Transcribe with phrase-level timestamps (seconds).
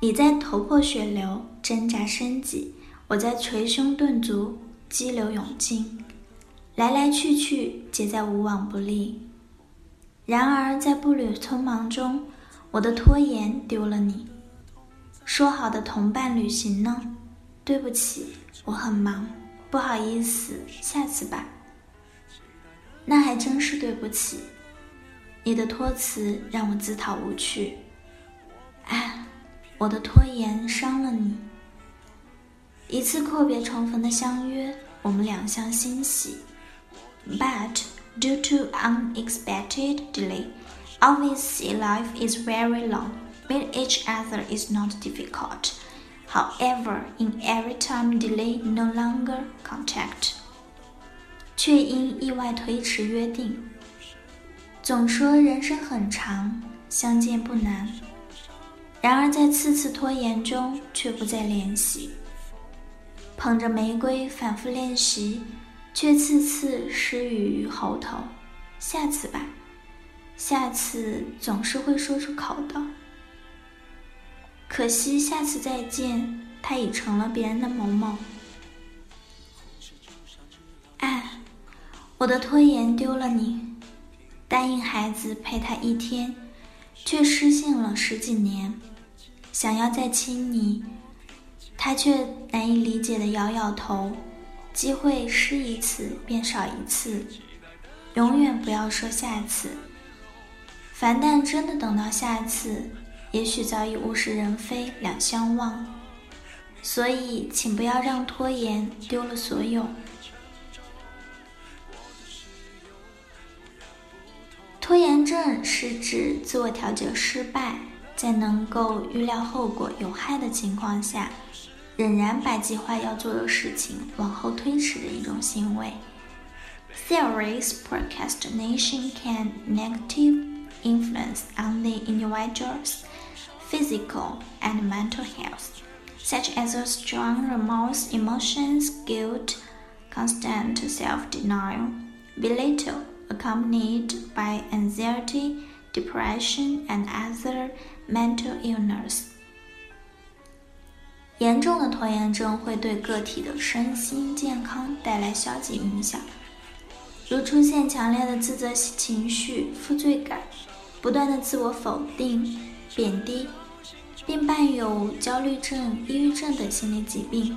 [0.00, 2.72] 你在头破血流挣扎生计，
[3.08, 4.56] 我在捶胸顿足
[4.88, 6.04] 激流勇进，
[6.76, 9.20] 来来去去皆在无往不利。
[10.24, 12.24] 然而在步履匆忙中，
[12.70, 14.28] 我的拖延丢了你。
[15.24, 17.16] 说好的同伴旅行呢？
[17.64, 18.26] 对不起，
[18.64, 19.26] 我很忙。
[19.68, 21.44] 不好意思，下次吧。
[23.04, 24.38] 那还真是对不起，
[25.42, 27.74] 你的托辞让我自讨无趣。
[28.84, 29.17] 哎，
[29.78, 31.36] 我的拖延伤了你。
[32.88, 36.38] 一次阔别重逢的相约，我们两相欣喜。
[37.28, 37.82] But
[38.18, 40.46] due to unexpected delay,
[41.00, 43.10] obviously life is very long.
[43.48, 45.72] Meet each other is not difficult.
[46.30, 50.32] However, in every time delay, no longer contact.
[51.56, 53.70] 却因意外推迟约定。
[54.82, 57.88] 总说人生很长，相见不难。
[59.00, 62.10] 然而在次次拖延中，却不再联系。
[63.36, 65.42] 捧着玫瑰反复练习，
[65.94, 68.18] 却次次失语于喉头。
[68.80, 69.46] 下次吧，
[70.36, 72.80] 下次总是会说出口的。
[74.68, 78.18] 可惜，下次再见，他已成了别人的某某。
[80.98, 81.30] 哎，
[82.18, 83.60] 我的拖延丢了你，
[84.48, 86.34] 答应孩子陪他一天，
[87.04, 88.80] 却失信了十几年。
[89.52, 90.84] 想要再亲你，
[91.76, 94.12] 他却难以理解的摇摇头。
[94.72, 97.26] 机会失一次便少一次，
[98.14, 99.70] 永远不要说下次。
[100.92, 102.90] 凡但真的等到下次。
[103.30, 105.84] 也许早已物是人非两相忘，
[106.80, 109.86] 所以请不要让拖延丢了所有。
[114.87, 117.75] 拖延症是指自我调节失败，
[118.15, 121.29] 在能够预料后果有害的情况下，
[121.95, 125.93] 仍然把计划要做的事情往后推迟的一种行为。
[127.07, 130.45] Theories procrastination can negative
[130.83, 133.03] influence on the individuals.
[133.73, 135.81] physical and mental health,
[136.19, 139.57] such as a strong remorse emotions, guilt,
[140.11, 141.87] constant self denial,
[142.39, 143.01] belittle,
[143.38, 147.70] accompanied by anxiety, depression, and other
[148.08, 149.22] mental illness.
[151.38, 156.20] 严重的拖延症会对个体的身心健康带来消极影响，
[157.28, 160.40] 如出现强烈的自责情绪、负罪感，
[161.00, 162.58] 不断的自我否定。
[162.96, 163.46] 贬低，
[164.26, 167.56] 并伴有焦虑症、抑郁症等心理疾病。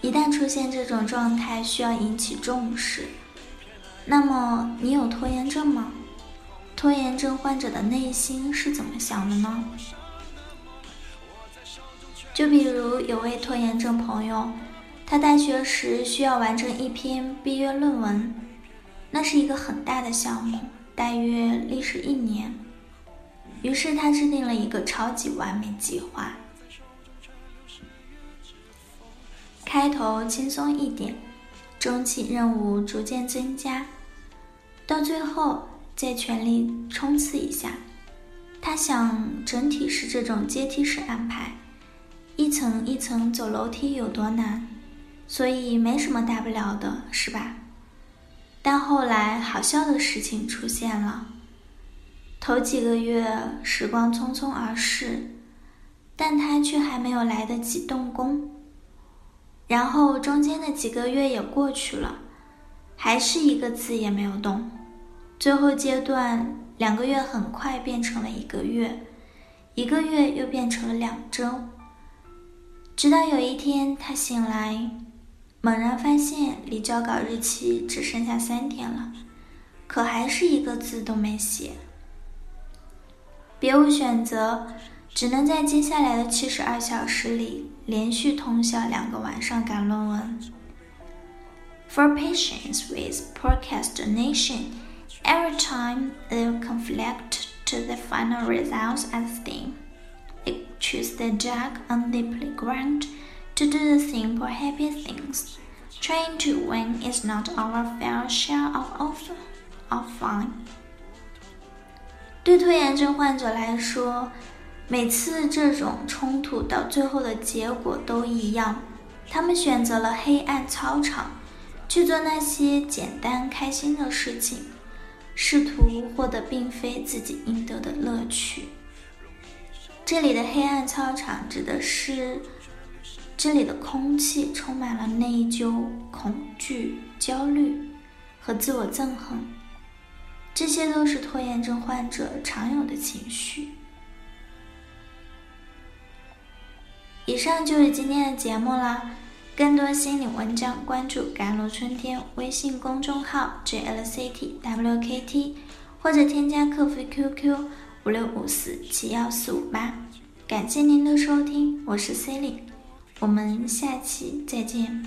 [0.00, 3.06] 一旦出现这种状态，需要引起重视。
[4.04, 5.92] 那么，你有拖延症吗？
[6.76, 9.64] 拖延症患者的内心是怎么想的呢？
[12.34, 14.50] 就比如有位拖延症朋友，
[15.06, 18.34] 他大学时需要完成一篇毕业论文，
[19.10, 20.58] 那是一个很大的项目，
[20.94, 22.52] 大约历时一年。
[23.62, 26.32] 于是他制定了一个超级完美计划。
[29.64, 31.14] 开头轻松一点，
[31.82, 33.84] 中期任务逐渐增加，
[34.86, 35.66] 到最后
[35.96, 37.72] 再全力冲刺一下。
[38.60, 41.54] 他想，整体是这种阶梯式安排，
[42.36, 44.68] 一层一层走楼梯有多难，
[45.26, 47.56] 所以没什么大不了的，是吧？
[48.62, 51.26] 但后来好笑的事情出现了。
[52.38, 55.34] 头几个月时光匆匆而逝，
[56.14, 58.48] 但他却还没有来得及动工。
[59.66, 62.16] 然后中间的几个月也过去了，
[62.96, 64.70] 还是一个字也没有动。
[65.38, 69.06] 最后阶段，两个月很快变成了一个月，
[69.74, 71.48] 一个月又变成了两周。
[72.94, 74.90] 直到有一天，他醒来，
[75.60, 79.12] 猛然发现离交稿日期只剩下三天了，
[79.86, 81.72] 可还是一个字都没写。
[83.58, 84.66] 别无选择，
[85.13, 90.39] 只能在接下来的七十二小时里连续通宵两个晚上赶论文。
[91.89, 94.73] For patients with procrastination,
[95.23, 99.73] every time they conflict to the final results as theme,
[100.45, 103.07] they choose the dark on the playground
[103.55, 105.57] to do the simple happy things.
[105.99, 109.17] Trying to win is not our fair share of of
[109.89, 110.51] of fun.
[112.43, 114.31] 对拖延症患者来说，
[114.88, 118.82] 每次这种冲突到最后的结果都一样，
[119.28, 121.30] 他们选择了黑暗操场，
[121.88, 124.58] 去做那些简单开心的事情，
[125.34, 125.84] 试图
[126.16, 128.68] 获得并非自己应得的乐趣。
[130.04, 132.40] 这里的黑暗操场指的是。
[133.34, 137.76] 这里的空气充满了内疚、恐惧、焦虑
[138.40, 139.36] 和自我憎恨，
[140.54, 143.70] 这些都是拖延症患者常有的情绪。
[147.24, 149.10] 以上就是今天的节目啦，
[149.56, 155.52] 更多心理文章关注“甘露春天”微信公众号 “jlctwkt”，
[156.00, 157.56] 或者添加客服 QQ
[158.04, 159.94] 五六五四七幺四五八。
[160.48, 162.60] 感谢您的收听，我是 c e l i n e
[163.20, 165.04] 我们下期再见。